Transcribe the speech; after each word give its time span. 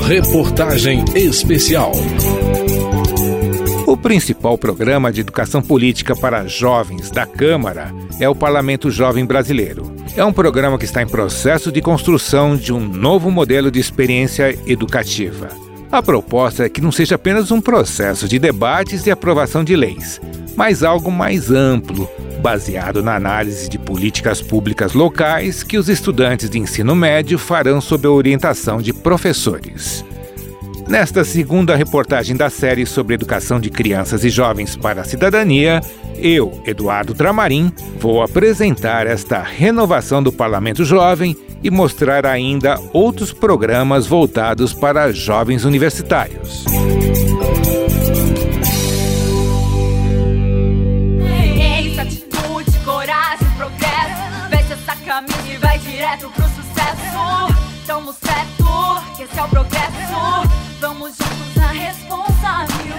Reportagem 0.00 1.04
Especial. 1.14 1.92
O 3.86 3.94
principal 3.94 4.56
programa 4.56 5.12
de 5.12 5.20
educação 5.20 5.60
política 5.60 6.16
para 6.16 6.46
jovens 6.46 7.10
da 7.10 7.26
Câmara 7.26 7.94
é 8.18 8.26
o 8.26 8.34
Parlamento 8.34 8.90
Jovem 8.90 9.26
Brasileiro. 9.26 9.94
É 10.16 10.24
um 10.24 10.32
programa 10.32 10.78
que 10.78 10.86
está 10.86 11.02
em 11.02 11.06
processo 11.06 11.70
de 11.70 11.82
construção 11.82 12.56
de 12.56 12.72
um 12.72 12.80
novo 12.80 13.30
modelo 13.30 13.70
de 13.70 13.78
experiência 13.78 14.58
educativa. 14.66 15.50
A 15.90 16.02
proposta 16.02 16.64
é 16.64 16.68
que 16.70 16.80
não 16.80 16.90
seja 16.90 17.16
apenas 17.16 17.50
um 17.50 17.60
processo 17.60 18.26
de 18.26 18.38
debates 18.38 19.04
e 19.04 19.10
aprovação 19.10 19.62
de 19.62 19.76
leis, 19.76 20.20
mas 20.56 20.82
algo 20.82 21.12
mais 21.12 21.50
amplo, 21.50 22.08
baseado 22.42 23.04
na 23.04 23.14
análise 23.14 23.68
de 23.68 23.78
políticas 23.78 24.42
públicas 24.42 24.94
locais 24.94 25.62
que 25.62 25.78
os 25.78 25.88
estudantes 25.88 26.50
de 26.50 26.58
ensino 26.58 26.94
médio 26.94 27.38
farão 27.38 27.80
sob 27.80 28.06
a 28.06 28.10
orientação 28.10 28.82
de 28.82 28.92
professores. 28.92 30.04
Nesta 30.88 31.24
segunda 31.24 31.76
reportagem 31.76 32.36
da 32.36 32.50
série 32.50 32.84
sobre 32.84 33.14
educação 33.14 33.60
de 33.60 33.70
crianças 33.70 34.24
e 34.24 34.28
jovens 34.28 34.74
para 34.74 35.02
a 35.02 35.04
cidadania, 35.04 35.80
eu, 36.16 36.60
Eduardo 36.66 37.14
Tramarim, 37.14 37.72
vou 38.00 38.20
apresentar 38.20 39.06
esta 39.06 39.40
renovação 39.40 40.20
do 40.20 40.32
Parlamento 40.32 40.84
Jovem 40.84 41.36
e 41.62 41.70
mostrar 41.70 42.26
ainda 42.26 42.78
outros 42.92 43.32
programas 43.32 44.04
voltados 44.04 44.74
para 44.74 45.12
jovens 45.12 45.64
universitários. 45.64 46.64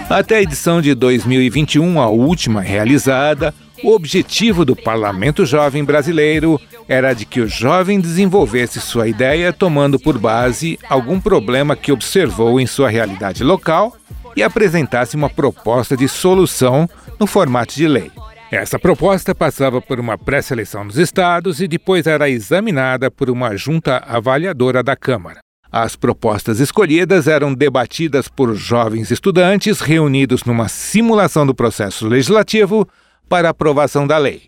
Até 0.09 0.35
a 0.35 0.41
edição 0.41 0.81
de 0.81 0.93
2021, 0.93 1.99
a 1.99 2.07
última 2.07 2.61
realizada, 2.61 3.53
o 3.83 3.93
objetivo 3.93 4.63
do 4.63 4.75
Parlamento 4.75 5.45
Jovem 5.45 5.83
Brasileiro 5.83 6.59
era 6.87 7.13
de 7.13 7.25
que 7.25 7.41
o 7.41 7.47
jovem 7.47 7.99
desenvolvesse 7.99 8.79
sua 8.79 9.07
ideia 9.07 9.51
tomando 9.51 9.99
por 9.99 10.17
base 10.17 10.79
algum 10.89 11.19
problema 11.19 11.75
que 11.75 11.91
observou 11.91 12.59
em 12.59 12.67
sua 12.67 12.89
realidade 12.89 13.43
local 13.43 13.95
e 14.35 14.43
apresentasse 14.43 15.15
uma 15.15 15.29
proposta 15.29 15.97
de 15.97 16.07
solução 16.07 16.89
no 17.19 17.27
formato 17.27 17.75
de 17.75 17.87
lei. 17.87 18.11
Essa 18.55 18.77
proposta 18.77 19.33
passava 19.33 19.81
por 19.81 19.99
uma 19.99 20.15
pré-seleção 20.15 20.83
nos 20.83 20.95
estados 20.95 21.59
e 21.59 21.67
depois 21.67 22.05
era 22.05 22.29
examinada 22.29 23.09
por 23.09 23.27
uma 23.27 23.57
junta 23.57 23.97
avaliadora 24.07 24.83
da 24.83 24.95
Câmara. 24.95 25.39
As 25.71 25.95
propostas 25.95 26.59
escolhidas 26.59 27.27
eram 27.27 27.51
debatidas 27.51 28.27
por 28.27 28.53
jovens 28.53 29.09
estudantes 29.09 29.79
reunidos 29.79 30.43
numa 30.43 30.67
simulação 30.67 31.47
do 31.47 31.55
processo 31.55 32.07
legislativo 32.07 32.87
para 33.27 33.49
aprovação 33.49 34.05
da 34.05 34.19
lei. 34.19 34.43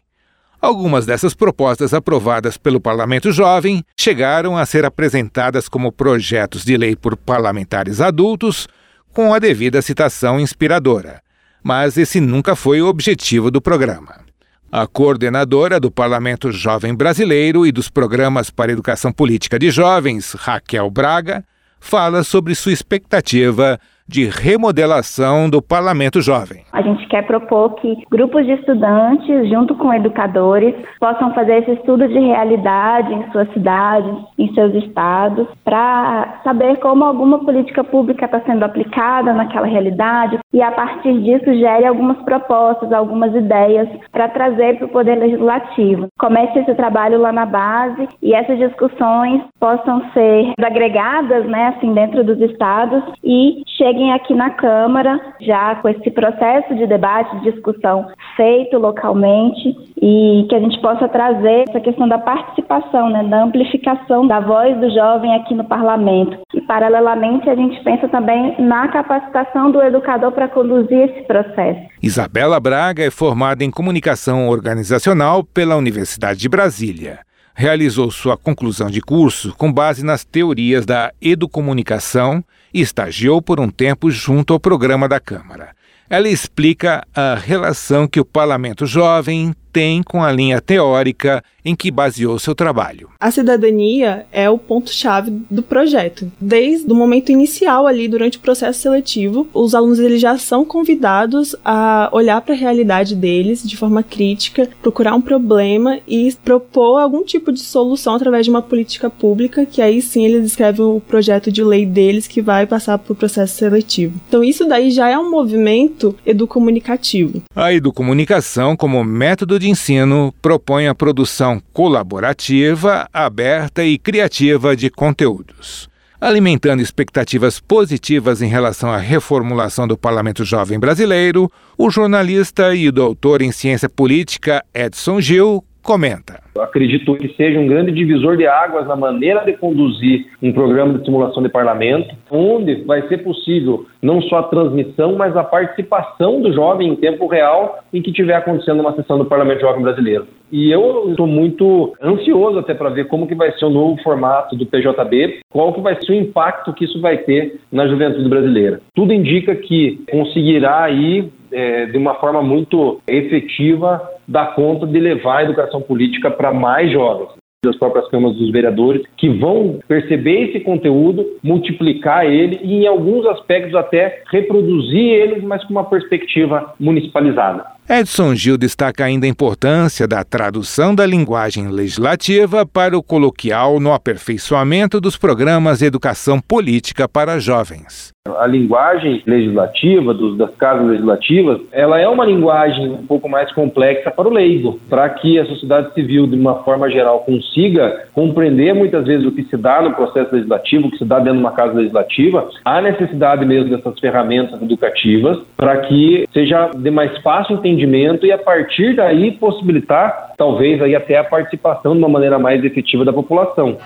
Algumas 0.61 1.07
dessas 1.07 1.33
propostas 1.33 1.91
aprovadas 1.91 2.57
pelo 2.59 2.79
Parlamento 2.79 3.31
Jovem 3.31 3.83
chegaram 3.99 4.55
a 4.55 4.67
ser 4.67 4.85
apresentadas 4.85 5.67
como 5.67 5.91
projetos 5.91 6.63
de 6.63 6.77
lei 6.77 6.95
por 6.95 7.17
parlamentares 7.17 7.99
adultos, 7.99 8.67
com 9.11 9.33
a 9.33 9.39
devida 9.39 9.81
citação 9.81 10.39
inspiradora. 10.39 11.24
Mas 11.67 11.97
esse 11.97 12.21
nunca 12.21 12.55
foi 12.55 12.79
o 12.79 12.85
objetivo 12.85 13.49
do 13.49 13.59
programa. 13.59 14.23
A 14.71 14.85
coordenadora 14.85 15.79
do 15.79 15.89
Parlamento 15.89 16.51
Jovem 16.51 16.93
Brasileiro 16.93 17.65
e 17.65 17.71
dos 17.71 17.89
Programas 17.89 18.51
para 18.51 18.71
Educação 18.71 19.11
Política 19.11 19.57
de 19.57 19.71
Jovens, 19.71 20.33
Raquel 20.33 20.91
Braga, 20.91 21.43
fala 21.79 22.23
sobre 22.23 22.53
sua 22.53 22.71
expectativa 22.71 23.79
de 24.07 24.25
remodelação 24.29 25.49
do 25.49 25.61
Parlamento 25.61 26.21
Jovem. 26.21 26.61
A 26.71 26.81
gente 26.81 27.07
quer 27.07 27.25
propor 27.25 27.73
que 27.75 28.03
grupos 28.11 28.45
de 28.45 28.53
estudantes, 28.53 29.49
junto 29.49 29.75
com 29.75 29.93
educadores, 29.93 30.75
possam 30.99 31.33
fazer 31.33 31.63
esse 31.63 31.71
estudo 31.71 32.07
de 32.07 32.19
realidade 32.19 33.13
em 33.13 33.31
suas 33.31 33.51
cidades, 33.51 34.15
em 34.37 34.53
seus 34.53 34.75
estados, 34.75 35.47
para 35.63 36.39
saber 36.43 36.77
como 36.77 37.03
alguma 37.03 37.39
política 37.39 37.83
pública 37.83 38.25
está 38.25 38.41
sendo 38.41 38.63
aplicada 38.63 39.33
naquela 39.33 39.65
realidade 39.65 40.37
e, 40.53 40.61
a 40.61 40.71
partir 40.71 41.19
disso, 41.21 41.45
gere 41.45 41.85
algumas 41.85 42.17
propostas, 42.23 42.91
algumas 42.91 43.33
ideias 43.33 43.89
para 44.11 44.29
trazer 44.29 44.77
para 44.77 44.85
o 44.85 44.89
Poder 44.89 45.15
Legislativo. 45.15 46.07
Comece 46.19 46.59
esse 46.59 46.75
trabalho 46.75 47.19
lá 47.19 47.31
na 47.31 47.45
base 47.45 48.07
e 48.21 48.35
essas 48.35 48.59
discussões 48.59 49.41
possam 49.59 50.01
ser 50.13 50.53
agregadas, 50.61 51.45
né, 51.47 51.73
assim, 51.75 51.93
dentro 51.93 52.23
dos 52.23 52.39
estados 52.39 53.03
e 53.23 53.63
cheguem 53.77 53.94
cheguem 53.95 54.11
aqui 54.11 54.33
na 54.33 54.49
Câmara, 54.49 55.19
já 55.39 55.75
com 55.75 55.87
esse 55.87 56.11
processo 56.11 56.75
de 56.75 56.85
debate, 56.85 57.39
de 57.39 57.51
discussão 57.51 58.07
feito 58.35 58.77
localmente 58.77 59.75
e 60.01 60.45
que 60.49 60.55
a 60.55 60.59
gente 60.59 60.79
possa 60.81 61.07
trazer 61.07 61.65
essa 61.69 61.79
questão 61.79 62.07
da 62.07 62.17
participação, 62.17 63.09
né, 63.09 63.23
da 63.23 63.43
amplificação 63.43 64.27
da 64.27 64.39
voz 64.39 64.77
do 64.79 64.89
jovem 64.93 65.33
aqui 65.35 65.53
no 65.53 65.63
parlamento. 65.63 66.37
E, 66.53 66.61
paralelamente, 66.61 67.49
a 67.49 67.55
gente 67.55 67.81
pensa 67.83 68.07
também 68.09 68.55
na 68.59 68.87
capacitação 68.89 69.71
do 69.71 69.81
educador 69.81 70.31
para 70.31 70.49
conduzir 70.49 71.09
esse 71.09 71.21
processo. 71.23 71.79
Isabela 72.03 72.59
Braga 72.59 73.03
é 73.03 73.09
formada 73.09 73.63
em 73.63 73.71
comunicação 73.71 74.49
organizacional 74.49 75.43
pela 75.43 75.77
Universidade 75.77 76.39
de 76.39 76.49
Brasília 76.49 77.19
realizou 77.57 78.11
sua 78.11 78.35
conclusão 78.35 78.89
de 78.91 78.99
curso 78.99 79.55
com 79.57 79.71
base 79.71 80.03
nas 80.03 80.25
teorias 80.25 80.85
da 80.85 81.13
educomunicação 81.21 82.43
e 82.75 82.81
estagiou 82.81 83.41
por 83.41 83.57
um 83.61 83.69
tempo 83.69 84.11
junto 84.11 84.51
ao 84.51 84.59
programa 84.59 85.07
da 85.07 85.17
Câmara. 85.17 85.73
Ela 86.09 86.27
explica 86.27 87.07
a 87.15 87.33
relação 87.33 88.05
que 88.05 88.19
o 88.19 88.25
Parlamento 88.25 88.85
Jovem 88.85 89.55
tem 89.75 90.01
com 90.01 90.23
a 90.23 90.31
linha 90.31 90.61
teórica 90.61 91.43
em 91.65 91.75
que 91.75 91.91
baseou 91.91 92.39
seu 92.39 92.55
trabalho. 92.55 93.09
A 93.19 93.29
cidadania 93.29 94.25
é 94.31 94.49
o 94.49 94.57
ponto-chave 94.57 95.31
do 95.49 95.63
projeto. 95.63 96.31
Desde 96.39 96.89
o 96.89 96.95
momento 96.95 97.31
inicial 97.31 97.87
ali 97.87 98.07
durante 98.07 98.37
o 98.37 98.41
processo 98.41 98.79
seletivo, 98.79 99.47
os 99.53 99.73
alunos 99.73 99.99
eles 99.99 100.21
já 100.21 100.37
são 100.37 100.63
convidados 100.63 101.55
a 101.65 102.07
olhar 102.13 102.39
para 102.41 102.53
a 102.53 102.57
realidade 102.57 103.15
deles 103.15 103.67
de 103.67 103.75
forma 103.75 104.03
crítica, 104.03 104.69
procurar 104.81 105.15
um 105.15 105.21
problema 105.21 105.99
e 106.07 106.31
propor 106.45 106.99
algum 106.99 107.23
tipo 107.23 107.51
de 107.51 107.59
solução 107.59 108.15
através 108.15 108.45
de 108.45 108.51
uma 108.51 108.61
política 108.61 109.09
pública, 109.09 109.65
que 109.65 109.81
aí 109.81 110.01
sim 110.01 110.23
eles 110.23 110.45
escrevem 110.45 110.85
o 110.85 111.01
projeto 111.01 111.51
de 111.51 111.63
lei 111.63 111.85
deles 111.85 112.27
que 112.27 112.41
vai 112.41 112.67
passar 112.67 112.99
para 112.99 113.11
o 113.11 113.15
processo 113.15 113.55
seletivo. 113.55 114.21
Então 114.29 114.43
isso 114.43 114.65
daí 114.65 114.91
já 114.91 115.09
é 115.09 115.17
um 115.17 115.31
movimento 115.31 116.15
educomunicativo. 116.25 117.41
A 117.55 117.73
educomunicação 117.73 118.77
como 118.77 119.03
método 119.03 119.57
de 119.57 119.64
de 119.65 119.69
ensino 119.69 120.31
propõe 120.43 120.87
a 120.87 120.93
produção 120.93 121.59
colaborativa, 121.73 123.09
aberta 123.11 123.83
e 123.83 123.97
criativa 123.97 124.75
de 124.75 124.91
conteúdos. 124.91 125.89
Alimentando 126.21 126.81
expectativas 126.81 127.59
positivas 127.59 128.43
em 128.43 128.47
relação 128.47 128.91
à 128.91 128.97
reformulação 128.97 129.87
do 129.87 129.97
Parlamento 129.97 130.45
Jovem 130.45 130.79
Brasileiro, 130.79 131.51
o 131.77 131.89
jornalista 131.89 132.75
e 132.75 132.91
doutor 132.91 133.41
em 133.41 133.51
ciência 133.51 133.89
política 133.89 134.63
Edson 134.73 135.19
Gil 135.19 135.63
comenta. 135.85 136.41
Eu 136.55 136.63
acredito 136.63 137.15
que 137.15 137.29
seja 137.35 137.59
um 137.59 137.67
grande 137.67 137.91
divisor 137.91 138.35
de 138.35 138.47
águas 138.47 138.87
na 138.87 138.95
maneira 138.95 139.45
de 139.45 139.53
conduzir 139.53 140.25
um 140.41 140.51
programa 140.51 140.97
de 140.97 141.05
simulação 141.05 141.43
de 141.43 141.49
parlamento, 141.49 142.15
onde 142.31 142.83
vai 142.83 143.07
ser 143.07 143.19
possível 143.19 143.85
não 144.01 144.21
só 144.21 144.39
a 144.39 144.43
transmissão, 144.43 145.15
mas 145.15 145.37
a 145.37 145.43
participação 145.43 146.41
do 146.41 146.51
jovem 146.51 146.89
em 146.89 146.95
tempo 146.95 147.27
real 147.27 147.83
em 147.93 148.01
que 148.01 148.09
estiver 148.09 148.35
acontecendo 148.35 148.79
uma 148.79 148.95
sessão 148.95 149.17
do 149.17 149.25
Parlamento 149.25 149.61
Jovem 149.61 149.83
Brasileiro. 149.83 150.27
E 150.51 150.71
eu 150.71 151.09
estou 151.09 151.27
muito 151.27 151.93
ansioso 152.01 152.59
até 152.59 152.73
para 152.73 152.89
ver 152.89 153.07
como 153.07 153.27
que 153.27 153.35
vai 153.35 153.51
ser 153.53 153.65
o 153.65 153.69
novo 153.69 154.01
formato 154.01 154.55
do 154.55 154.65
PJB, 154.65 155.39
qual 155.49 155.73
que 155.73 155.81
vai 155.81 155.99
ser 156.01 156.11
o 156.11 156.15
impacto 156.15 156.73
que 156.73 156.85
isso 156.85 157.01
vai 157.01 157.17
ter 157.17 157.59
na 157.71 157.87
juventude 157.87 158.29
brasileira. 158.29 158.79
Tudo 158.93 159.11
indica 159.11 159.55
que 159.55 160.03
conseguirá 160.09 160.83
aí 160.83 161.29
é, 161.55 161.85
de 161.85 161.97
uma 161.97 162.15
forma 162.15 162.41
muito 162.41 162.99
efetiva 163.07 164.01
dar 164.27 164.53
conta 164.55 164.85
de 164.85 164.99
levar 164.99 165.37
a 165.37 165.43
educação 165.43 165.81
política 165.81 166.29
para 166.29 166.53
mais 166.53 166.91
jovens 166.91 167.29
das 167.63 167.77
próprias 167.77 168.07
câmaras 168.09 168.37
dos 168.37 168.51
vereadores, 168.51 169.01
que 169.17 169.27
vão 169.27 169.79
perceber 169.87 170.49
esse 170.49 170.59
conteúdo, 170.59 171.25
multiplicar 171.41 172.23
ele 172.25 172.59
e, 172.61 172.83
em 172.83 172.87
alguns 172.87 173.25
aspectos, 173.25 173.73
até 173.73 174.21
reproduzir 174.31 175.01
ele, 175.01 175.41
mas 175.41 175.63
com 175.63 175.71
uma 175.71 175.83
perspectiva 175.83 176.75
municipalizada. 176.79 177.74
Edson 177.87 178.33
Gil 178.33 178.57
destaca 178.57 179.05
ainda 179.05 179.27
a 179.27 179.29
importância 179.29 180.07
da 180.07 180.23
tradução 180.23 180.95
da 180.95 181.05
linguagem 181.05 181.67
legislativa 181.67 182.65
para 182.65 182.97
o 182.97 183.03
coloquial 183.03 183.79
no 183.79 183.93
aperfeiçoamento 183.93 184.99
dos 184.99 185.15
programas 185.15 185.77
de 185.77 185.85
educação 185.85 186.41
política 186.41 187.07
para 187.07 187.39
jovens. 187.39 188.15
A 188.39 188.47
linguagem 188.47 189.21
legislativa, 189.27 190.11
dos, 190.11 190.35
das 190.35 190.49
casas 190.55 190.87
legislativas, 190.87 191.61
ela 191.71 192.01
é 192.01 192.07
uma 192.07 192.25
linguagem 192.25 192.89
um 192.89 193.05
pouco 193.05 193.29
mais 193.29 193.51
complexa 193.51 194.09
para 194.09 194.27
o 194.27 194.33
leigo, 194.33 194.79
para 194.89 195.07
que 195.09 195.37
a 195.37 195.45
sociedade 195.45 195.93
civil, 195.93 196.25
de 196.25 196.35
uma 196.35 196.63
forma 196.63 196.89
geral, 196.89 197.19
consiga 197.19 198.07
compreender 198.13 198.73
muitas 198.73 199.05
vezes 199.05 199.27
o 199.27 199.31
que 199.31 199.43
se 199.43 199.55
dá 199.55 199.79
no 199.79 199.93
processo 199.93 200.33
legislativo, 200.33 200.87
o 200.87 200.91
que 200.91 200.97
se 200.97 201.05
dá 201.05 201.19
dentro 201.19 201.33
de 201.33 201.39
uma 201.41 201.51
casa 201.51 201.73
legislativa, 201.73 202.49
há 202.65 202.81
necessidade 202.81 203.45
mesmo 203.45 203.69
dessas 203.69 203.99
ferramentas 203.99 204.59
educativas 204.59 205.37
para 205.55 205.77
que 205.81 206.27
seja 206.33 206.71
de 206.75 206.89
mais 206.89 207.15
fácil 207.19 207.59
entendimento 207.75 208.25
e, 208.25 208.31
a 208.31 208.37
partir 208.37 208.95
daí, 208.95 209.33
possibilitar, 209.33 210.33
talvez, 210.37 210.81
aí 210.81 210.95
até 210.95 211.17
a 211.17 211.23
participação 211.23 211.93
de 211.93 211.99
uma 211.99 212.09
maneira 212.09 212.39
mais 212.39 212.63
efetiva 212.63 213.03
da 213.03 213.11
população. 213.11 213.77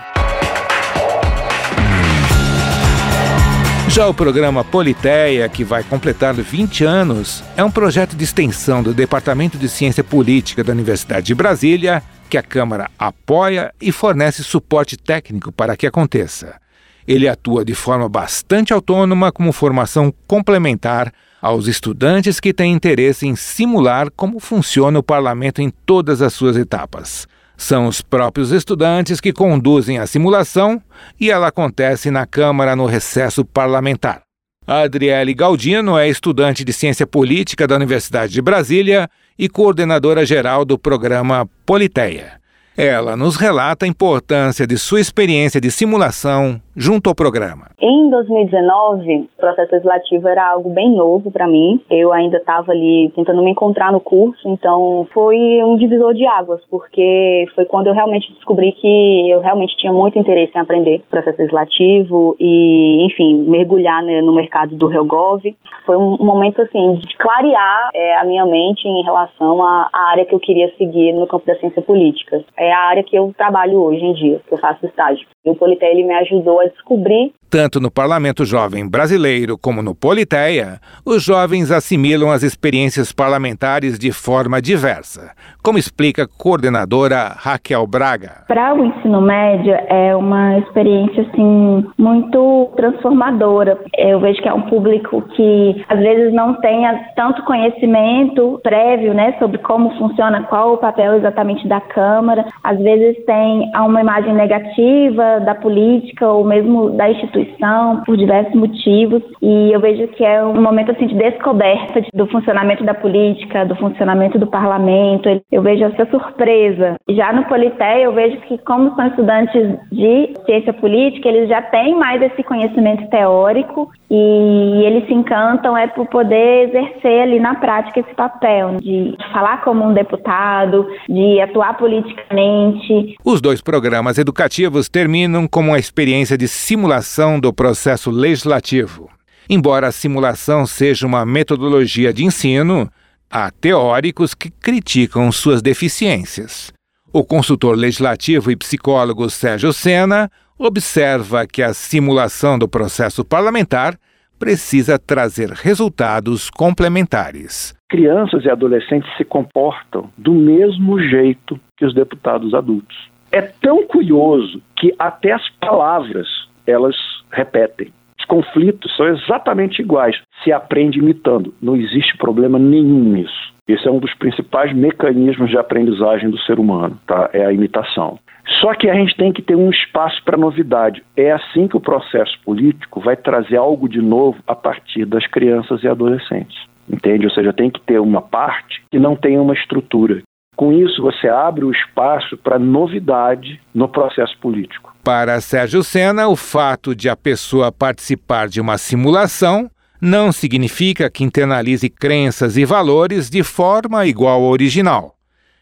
Já 3.88 4.06
o 4.06 4.14
programa 4.14 4.62
Politeia, 4.62 5.48
que 5.48 5.64
vai 5.64 5.82
completar 5.82 6.32
20 6.32 6.84
anos, 6.84 7.42
é 7.56 7.64
um 7.64 7.70
projeto 7.70 8.14
de 8.14 8.22
extensão 8.22 8.84
do 8.84 8.94
Departamento 8.94 9.58
de 9.58 9.68
Ciência 9.68 10.04
Política 10.04 10.62
da 10.62 10.72
Universidade 10.72 11.26
de 11.26 11.34
Brasília, 11.34 12.00
que 12.28 12.38
a 12.38 12.42
Câmara 12.42 12.88
apoia 12.96 13.72
e 13.82 13.90
fornece 13.90 14.44
suporte 14.44 14.96
técnico 14.96 15.50
para 15.50 15.76
que 15.76 15.88
aconteça. 15.88 16.60
Ele 17.06 17.26
atua 17.26 17.64
de 17.64 17.74
forma 17.74 18.08
bastante 18.08 18.72
autônoma 18.72 19.32
como 19.32 19.52
formação 19.52 20.14
complementar 20.28 21.12
aos 21.40 21.66
estudantes 21.66 22.38
que 22.38 22.52
têm 22.52 22.72
interesse 22.72 23.26
em 23.26 23.34
simular 23.34 24.10
como 24.14 24.38
funciona 24.38 24.98
o 24.98 25.02
parlamento 25.02 25.62
em 25.62 25.70
todas 25.70 26.20
as 26.20 26.32
suas 26.32 26.56
etapas. 26.56 27.26
São 27.56 27.86
os 27.86 28.00
próprios 28.00 28.52
estudantes 28.52 29.20
que 29.20 29.32
conduzem 29.32 29.98
a 29.98 30.06
simulação 30.06 30.82
e 31.20 31.30
ela 31.30 31.48
acontece 31.48 32.10
na 32.10 32.26
Câmara 32.26 32.74
no 32.74 32.86
recesso 32.86 33.44
parlamentar. 33.44 34.22
Adriele 34.66 35.34
Galdino 35.34 35.98
é 35.98 36.08
estudante 36.08 36.64
de 36.64 36.72
Ciência 36.72 37.06
Política 37.06 37.66
da 37.66 37.76
Universidade 37.76 38.32
de 38.32 38.40
Brasília 38.40 39.10
e 39.38 39.48
coordenadora 39.48 40.24
geral 40.24 40.64
do 40.64 40.78
programa 40.78 41.48
Politeia. 41.66 42.40
Ela 42.76 43.16
nos 43.16 43.36
relata 43.36 43.84
a 43.84 43.88
importância 43.88 44.66
de 44.66 44.78
sua 44.78 45.00
experiência 45.00 45.60
de 45.60 45.70
simulação 45.70 46.62
junto 46.80 47.10
ao 47.10 47.14
programa. 47.14 47.66
Em 47.78 48.08
2019, 48.08 49.28
o 49.36 49.40
processo 49.40 49.70
legislativo 49.72 50.26
era 50.26 50.50
algo 50.50 50.70
bem 50.70 50.90
novo 50.90 51.30
para 51.30 51.46
mim. 51.46 51.78
Eu 51.90 52.10
ainda 52.10 52.38
estava 52.38 52.72
ali 52.72 53.12
tentando 53.14 53.42
me 53.42 53.50
encontrar 53.50 53.92
no 53.92 54.00
curso, 54.00 54.48
então 54.48 55.06
foi 55.12 55.36
um 55.62 55.76
divisor 55.76 56.14
de 56.14 56.26
águas, 56.26 56.62
porque 56.70 57.46
foi 57.54 57.66
quando 57.66 57.88
eu 57.88 57.92
realmente 57.92 58.32
descobri 58.32 58.72
que 58.72 59.30
eu 59.30 59.40
realmente 59.40 59.76
tinha 59.76 59.92
muito 59.92 60.18
interesse 60.18 60.56
em 60.56 60.60
aprender 60.60 61.02
processo 61.10 61.38
legislativo 61.38 62.34
e, 62.40 63.04
enfim, 63.04 63.44
mergulhar 63.46 64.02
né, 64.02 64.22
no 64.22 64.34
mercado 64.34 64.74
do 64.74 64.86
RealGov. 64.86 65.42
Foi 65.84 65.96
um 65.98 66.16
momento 66.18 66.62
assim 66.62 66.94
de 66.94 67.16
clarear 67.18 67.90
é, 67.94 68.16
a 68.16 68.24
minha 68.24 68.46
mente 68.46 68.88
em 68.88 69.02
relação 69.02 69.62
à, 69.62 69.90
à, 69.92 70.10
área 70.12 70.24
que 70.24 70.34
eu 70.34 70.40
queria 70.40 70.72
seguir 70.78 71.12
no 71.12 71.26
campo 71.26 71.46
da 71.46 71.56
ciência 71.56 71.82
política. 71.82 72.42
É 72.56 72.72
a 72.72 72.80
área 72.80 73.02
que 73.02 73.16
eu 73.16 73.34
trabalho 73.36 73.82
hoje 73.82 74.02
em 74.02 74.14
dia, 74.14 74.40
que 74.48 74.54
eu 74.54 74.58
faço 74.58 74.86
estágio. 74.86 75.26
E 75.44 75.50
o 75.50 75.54
Polité 75.56 75.90
ele 75.90 76.04
me 76.04 76.14
ajudou 76.14 76.60
a 76.60 76.66
descobrir 76.66 77.32
tanto 77.50 77.80
no 77.80 77.90
Parlamento 77.90 78.44
Jovem 78.44 78.88
Brasileiro 78.88 79.58
como 79.58 79.82
no 79.82 79.92
Politeia, 79.92 80.78
os 81.04 81.20
jovens 81.20 81.72
assimilam 81.72 82.30
as 82.30 82.44
experiências 82.44 83.12
parlamentares 83.12 83.98
de 83.98 84.12
forma 84.12 84.62
diversa, 84.62 85.32
como 85.60 85.76
explica 85.76 86.22
a 86.22 86.28
coordenadora 86.28 87.34
Raquel 87.36 87.84
Braga. 87.88 88.44
Para 88.46 88.72
o 88.74 88.84
ensino 88.84 89.20
médio 89.20 89.74
é 89.88 90.14
uma 90.14 90.58
experiência 90.58 91.22
assim 91.22 91.84
muito 91.98 92.70
transformadora. 92.76 93.80
Eu 93.98 94.20
vejo 94.20 94.40
que 94.40 94.48
é 94.48 94.54
um 94.54 94.62
público 94.62 95.20
que 95.34 95.84
às 95.88 95.98
vezes 95.98 96.32
não 96.32 96.54
tenha 96.60 97.10
tanto 97.16 97.42
conhecimento 97.42 98.60
prévio, 98.62 99.12
né, 99.12 99.34
sobre 99.40 99.58
como 99.58 99.90
funciona, 99.98 100.44
qual 100.44 100.74
o 100.74 100.78
papel 100.78 101.14
exatamente 101.14 101.66
da 101.66 101.80
Câmara. 101.80 102.46
Às 102.62 102.78
vezes 102.78 103.24
tem 103.24 103.72
uma 103.74 104.00
imagem 104.00 104.34
negativa 104.34 105.29
da 105.38 105.54
política 105.54 106.26
ou 106.26 106.44
mesmo 106.44 106.90
da 106.90 107.10
instituição 107.10 108.02
por 108.04 108.16
diversos 108.16 108.54
motivos 108.54 109.22
e 109.40 109.72
eu 109.72 109.80
vejo 109.80 110.08
que 110.08 110.24
é 110.24 110.44
um 110.44 110.60
momento 110.60 110.90
assim 110.90 111.06
de 111.06 111.14
descoberta 111.14 112.02
do 112.12 112.26
funcionamento 112.26 112.84
da 112.84 112.94
política, 112.94 113.64
do 113.64 113.76
funcionamento 113.76 114.38
do 114.38 114.46
parlamento. 114.46 115.28
Eu 115.50 115.62
vejo 115.62 115.84
essa 115.84 116.06
surpresa. 116.10 116.96
Já 117.08 117.32
no 117.32 117.44
Polité 117.44 118.04
eu 118.04 118.12
vejo 118.12 118.38
que 118.42 118.58
como 118.58 118.94
são 118.94 119.06
estudantes 119.06 119.78
de 119.90 120.34
ciência 120.44 120.72
política, 120.72 121.28
eles 121.28 121.48
já 121.48 121.62
têm 121.62 121.96
mais 121.96 122.20
esse 122.22 122.42
conhecimento 122.42 123.08
teórico 123.10 123.90
e 124.10 124.82
eles 124.84 125.06
se 125.06 125.14
encantam 125.14 125.76
é 125.76 125.86
por 125.86 126.06
poder 126.06 126.68
exercer 126.68 127.22
ali 127.22 127.38
na 127.38 127.54
prática 127.54 128.00
esse 128.00 128.14
papel 128.14 128.76
de 128.80 129.14
falar 129.32 129.62
como 129.62 129.84
um 129.84 129.92
deputado, 129.92 130.86
de 131.08 131.40
atuar 131.40 131.76
politicamente. 131.76 133.16
Os 133.24 133.40
dois 133.40 133.60
programas 133.60 134.18
educativos 134.18 134.88
terminam 134.88 135.19
com 135.48 135.60
uma 135.60 135.78
experiência 135.78 136.36
de 136.36 136.46
simulação 136.46 137.38
do 137.38 137.52
processo 137.52 138.10
legislativo. 138.10 139.10
Embora 139.48 139.88
a 139.88 139.92
simulação 139.92 140.66
seja 140.66 141.06
uma 141.06 141.26
metodologia 141.26 142.12
de 142.12 142.24
ensino, 142.24 142.88
há 143.30 143.50
teóricos 143.50 144.34
que 144.34 144.50
criticam 144.50 145.30
suas 145.32 145.60
deficiências. 145.60 146.72
O 147.12 147.24
consultor 147.24 147.76
legislativo 147.76 148.50
e 148.50 148.56
psicólogo 148.56 149.28
Sérgio 149.28 149.72
Sena 149.72 150.30
observa 150.56 151.46
que 151.46 151.62
a 151.62 151.74
simulação 151.74 152.58
do 152.58 152.68
processo 152.68 153.24
parlamentar 153.24 153.98
precisa 154.38 154.98
trazer 154.98 155.50
resultados 155.50 156.48
complementares. 156.48 157.74
Crianças 157.88 158.44
e 158.44 158.50
adolescentes 158.50 159.10
se 159.16 159.24
comportam 159.24 160.10
do 160.16 160.32
mesmo 160.32 160.98
jeito 161.00 161.60
que 161.76 161.84
os 161.84 161.94
deputados 161.94 162.54
adultos. 162.54 162.96
É 163.32 163.42
tão 163.42 163.86
curioso 163.86 164.62
que 164.80 164.94
até 164.98 165.32
as 165.32 165.46
palavras 165.60 166.26
elas 166.66 166.96
repetem. 167.30 167.92
Os 168.18 168.24
conflitos 168.24 168.96
são 168.96 169.06
exatamente 169.08 169.80
iguais. 169.80 170.16
Se 170.42 170.50
aprende 170.50 170.98
imitando. 170.98 171.54
Não 171.60 171.76
existe 171.76 172.16
problema 172.16 172.58
nenhum 172.58 173.12
nisso. 173.12 173.50
Esse 173.68 173.86
é 173.86 173.90
um 173.90 173.98
dos 173.98 174.14
principais 174.14 174.72
mecanismos 174.72 175.50
de 175.50 175.58
aprendizagem 175.58 176.30
do 176.30 176.38
ser 176.38 176.58
humano, 176.58 176.98
tá? 177.06 177.30
É 177.32 177.44
a 177.44 177.52
imitação. 177.52 178.18
Só 178.60 178.74
que 178.74 178.88
a 178.88 178.94
gente 178.94 179.16
tem 179.16 179.32
que 179.32 179.42
ter 179.42 179.54
um 179.54 179.70
espaço 179.70 180.22
para 180.24 180.36
novidade. 180.36 181.02
É 181.16 181.30
assim 181.30 181.68
que 181.68 181.76
o 181.76 181.80
processo 181.80 182.38
político 182.44 183.00
vai 183.00 183.16
trazer 183.16 183.56
algo 183.56 183.88
de 183.88 184.00
novo 184.00 184.38
a 184.46 184.54
partir 184.54 185.04
das 185.04 185.26
crianças 185.26 185.82
e 185.84 185.88
adolescentes. 185.88 186.58
Entende? 186.88 187.26
Ou 187.26 187.32
seja, 187.32 187.52
tem 187.52 187.70
que 187.70 187.80
ter 187.82 188.00
uma 188.00 188.20
parte 188.20 188.82
que 188.90 188.98
não 188.98 189.14
tenha 189.14 189.40
uma 189.40 189.54
estrutura. 189.54 190.22
Com 190.60 190.74
isso, 190.74 191.00
você 191.00 191.26
abre 191.26 191.64
o 191.64 191.70
espaço 191.70 192.36
para 192.36 192.58
novidade 192.58 193.58
no 193.74 193.88
processo 193.88 194.36
político. 194.42 194.94
Para 195.02 195.40
Sérgio 195.40 195.82
Sena, 195.82 196.28
o 196.28 196.36
fato 196.36 196.94
de 196.94 197.08
a 197.08 197.16
pessoa 197.16 197.72
participar 197.72 198.46
de 198.46 198.60
uma 198.60 198.76
simulação 198.76 199.70
não 199.98 200.30
significa 200.30 201.08
que 201.08 201.24
internalize 201.24 201.88
crenças 201.88 202.58
e 202.58 202.66
valores 202.66 203.30
de 203.30 203.42
forma 203.42 204.04
igual 204.04 204.42
ao 204.42 204.50
original. 204.50 205.14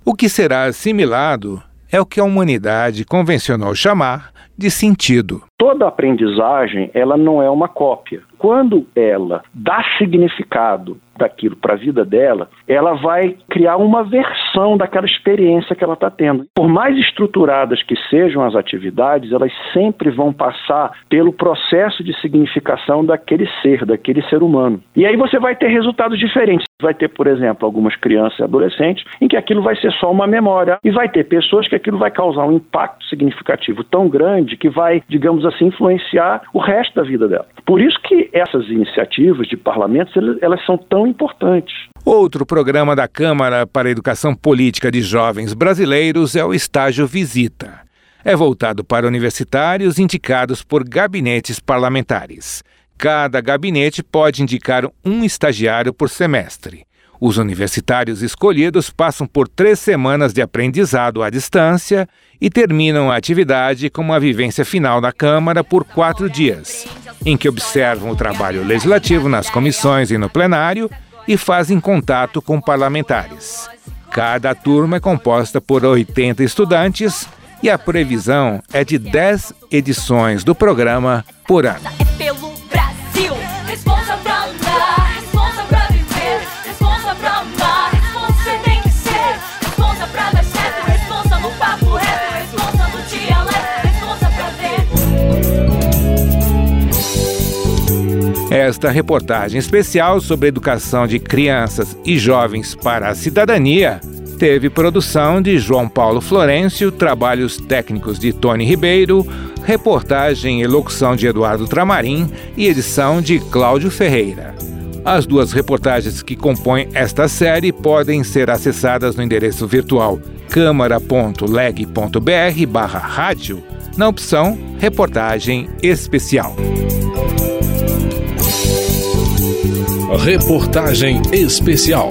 O 0.05 0.17
que 0.17 0.29
será 0.29 0.65
assimilado 0.65 1.63
é 1.93 2.01
o 2.01 2.05
que 2.05 2.19
a 2.19 2.25
humanidade 2.25 3.05
convencionou 3.05 3.77
chamar 3.77 4.33
de 4.59 4.69
sentido. 4.69 5.48
Toda 5.59 5.89
aprendizagem, 5.89 6.89
ela 6.95 7.17
não 7.17 7.43
é 7.43 7.51
uma 7.51 7.67
cópia. 7.67 8.21
Quando 8.39 8.87
ela 8.95 9.43
dá 9.53 9.83
significado 9.99 10.97
daquilo 11.19 11.57
para 11.57 11.75
a 11.75 11.77
vida 11.77 12.05
dela, 12.05 12.49
ela 12.69 12.95
vai 12.95 13.37
criar 13.51 13.77
uma 13.77 14.05
versão 14.05 14.77
daquela 14.77 15.05
experiência 15.05 15.75
que 15.75 15.83
ela 15.83 15.95
está 15.95 16.09
tendo. 16.09 16.47
Por 16.55 16.69
mais 16.69 16.97
estruturadas 16.97 17.83
que 17.83 17.97
sejam 18.09 18.45
as 18.45 18.55
atividades, 18.55 19.33
elas 19.33 19.53
sempre 19.73 20.11
vão 20.11 20.33
passar 20.33 20.93
pelo 21.09 21.33
processo 21.33 22.05
de 22.05 22.15
significação 22.21 23.05
daquele 23.05 23.49
ser, 23.61 23.85
daquele 23.85 24.23
ser 24.29 24.43
humano. 24.45 24.81
E 24.95 25.05
aí 25.05 25.17
você 25.17 25.41
vai 25.41 25.57
ter 25.57 25.67
resultados 25.67 26.19
diferentes. 26.19 26.69
Vai 26.81 26.95
ter, 26.95 27.09
por 27.09 27.27
exemplo, 27.27 27.67
algumas 27.67 27.97
crianças 27.97 28.39
e 28.39 28.45
adolescentes 28.45 29.05
em 29.21 29.27
que 29.27 29.37
aquilo 29.37 29.61
vai 29.61 29.75
ser 29.75 29.91
só 29.95 30.13
uma 30.13 30.29
memória, 30.29 30.79
e 30.85 30.93
vai 30.93 31.09
ter 31.09 31.25
pessoas 31.25 31.67
que 31.67 31.75
aquilo 31.75 31.99
vai 31.99 32.13
causar 32.13 32.45
um 32.45 32.53
impacto 32.53 33.05
significativo 33.07 33.83
tão 33.83 34.09
grande 34.09 34.57
que 34.57 34.69
vai, 34.69 35.03
digamos 35.09 35.45
assim, 35.49 35.67
influenciar 35.67 36.43
o 36.53 36.61
resto 36.61 36.95
da 36.95 37.03
vida 37.03 37.29
dela. 37.29 37.47
Por 37.67 37.81
isso 37.81 37.99
que 38.03 38.31
essas 38.33 38.67
iniciativas 38.69 39.47
de 39.49 39.57
parlamentos, 39.57 40.15
elas 40.41 40.65
são 40.65 40.77
tão 40.79 41.07
importantes. 41.07 41.75
Outro 42.05 42.47
programa 42.47 42.97
da 42.97 43.07
Câmara 43.07 43.67
para 43.67 43.89
a 43.89 43.91
Educação 43.91 44.35
Política 44.35 44.91
de 44.91 45.03
Jovens 45.03 45.55
Brasileiros 45.55 46.37
é 46.37 46.45
o 46.45 46.55
Estágio 46.55 47.07
Visita. 47.07 47.81
É 48.25 48.35
voltado 48.35 48.85
para 48.85 49.07
universitários 49.07 49.99
indicados 49.99 50.63
por 50.63 50.87
gabinetes 50.87 51.61
parlamentares. 51.61 52.63
Cada 52.97 53.41
gabinete 53.41 54.03
pode 54.03 54.43
indicar 54.43 54.85
um 55.05 55.23
estagiário 55.23 55.95
por 55.95 56.11
semestre. 56.11 56.88
Os 57.21 57.37
universitários 57.37 58.23
escolhidos 58.23 58.91
passam 58.91 59.27
por 59.27 59.49
três 59.49 59.81
semanas 59.81 60.33
de 60.33 60.41
aprendizado 60.41 61.23
à 61.23 61.31
distância 61.31 62.09
e 62.41 62.49
terminam 62.49 63.11
a 63.11 63.17
atividade 63.17 63.91
com 63.91 64.03
uma 64.03 64.21
vivência 64.21 64.65
final 64.65 65.01
na 65.01 65.11
Câmara 65.11 65.65
por 65.65 65.85
quatro 65.85 66.31
dias, 66.31 66.87
em 67.27 67.37
que 67.37 67.49
observam 67.49 68.11
o 68.11 68.17
trabalho 68.17 68.65
legislativo 68.65 69.29
nas 69.29 69.51
comissões 69.51 70.13
e 70.13 70.19
no 70.19 70.31
plenário 70.31 70.89
e 71.27 71.37
fazem 71.37 71.81
contato 71.81 72.41
com 72.41 72.61
parlamentares. 72.61 73.69
Cada 74.13 74.55
turma 74.55 74.99
é 74.99 75.01
composta 75.01 75.61
por 75.61 75.85
80 75.85 76.45
estudantes 76.45 77.29
e 77.63 77.69
a 77.69 77.77
previsão 77.77 78.63
é 78.73 78.85
de 78.85 78.97
10 78.97 79.53
edições 79.73 80.45
do 80.45 80.55
programa 80.55 81.25
por 81.47 81.67
ano. 81.67 81.98
Esta 98.51 98.91
reportagem 98.91 99.59
especial 99.59 100.23
sobre 100.23 100.49
educação 100.49 101.07
de 101.07 101.19
crianças 101.19 101.97
e 102.05 102.19
jovens 102.19 102.75
para 102.75 103.11
a 103.11 103.15
cidadania 103.15 104.01
teve 104.39 104.71
produção 104.71 105.43
de 105.43 105.59
João 105.59 105.89
Paulo 105.89 106.21
Florencio, 106.21 106.91
trabalhos 106.91 107.59
técnicos 107.59 108.19
de 108.19 108.33
Tony 108.33 108.65
Ribeiro, 108.65 109.27
reportagem 109.65 110.63
e 110.63 110.67
locução 110.67 111.15
de 111.15 111.27
Eduardo 111.27 111.67
Tramarim 111.67 112.31
e 112.57 112.67
edição 112.67 113.21
de 113.21 113.39
Cláudio 113.39 113.91
Ferreira. 113.91 114.55
As 115.05 115.27
duas 115.27 115.53
reportagens 115.53 116.23
que 116.23 116.37
compõem 116.37 116.89
esta 116.95 117.29
série 117.29 117.73
podem 117.73 118.25
ser 118.25 118.49
acessadas 118.49 119.17
no 119.17 119.23
endereço 119.23 119.67
virtual 119.67 120.19
câmara.leg.br 120.49 122.67
barra 122.69 122.99
rádio, 122.99 123.63
na 123.97 124.09
opção 124.09 124.59
Reportagem 124.79 125.69
Especial. 125.83 126.57
Reportagem 130.11 131.21
especial. 131.33 132.09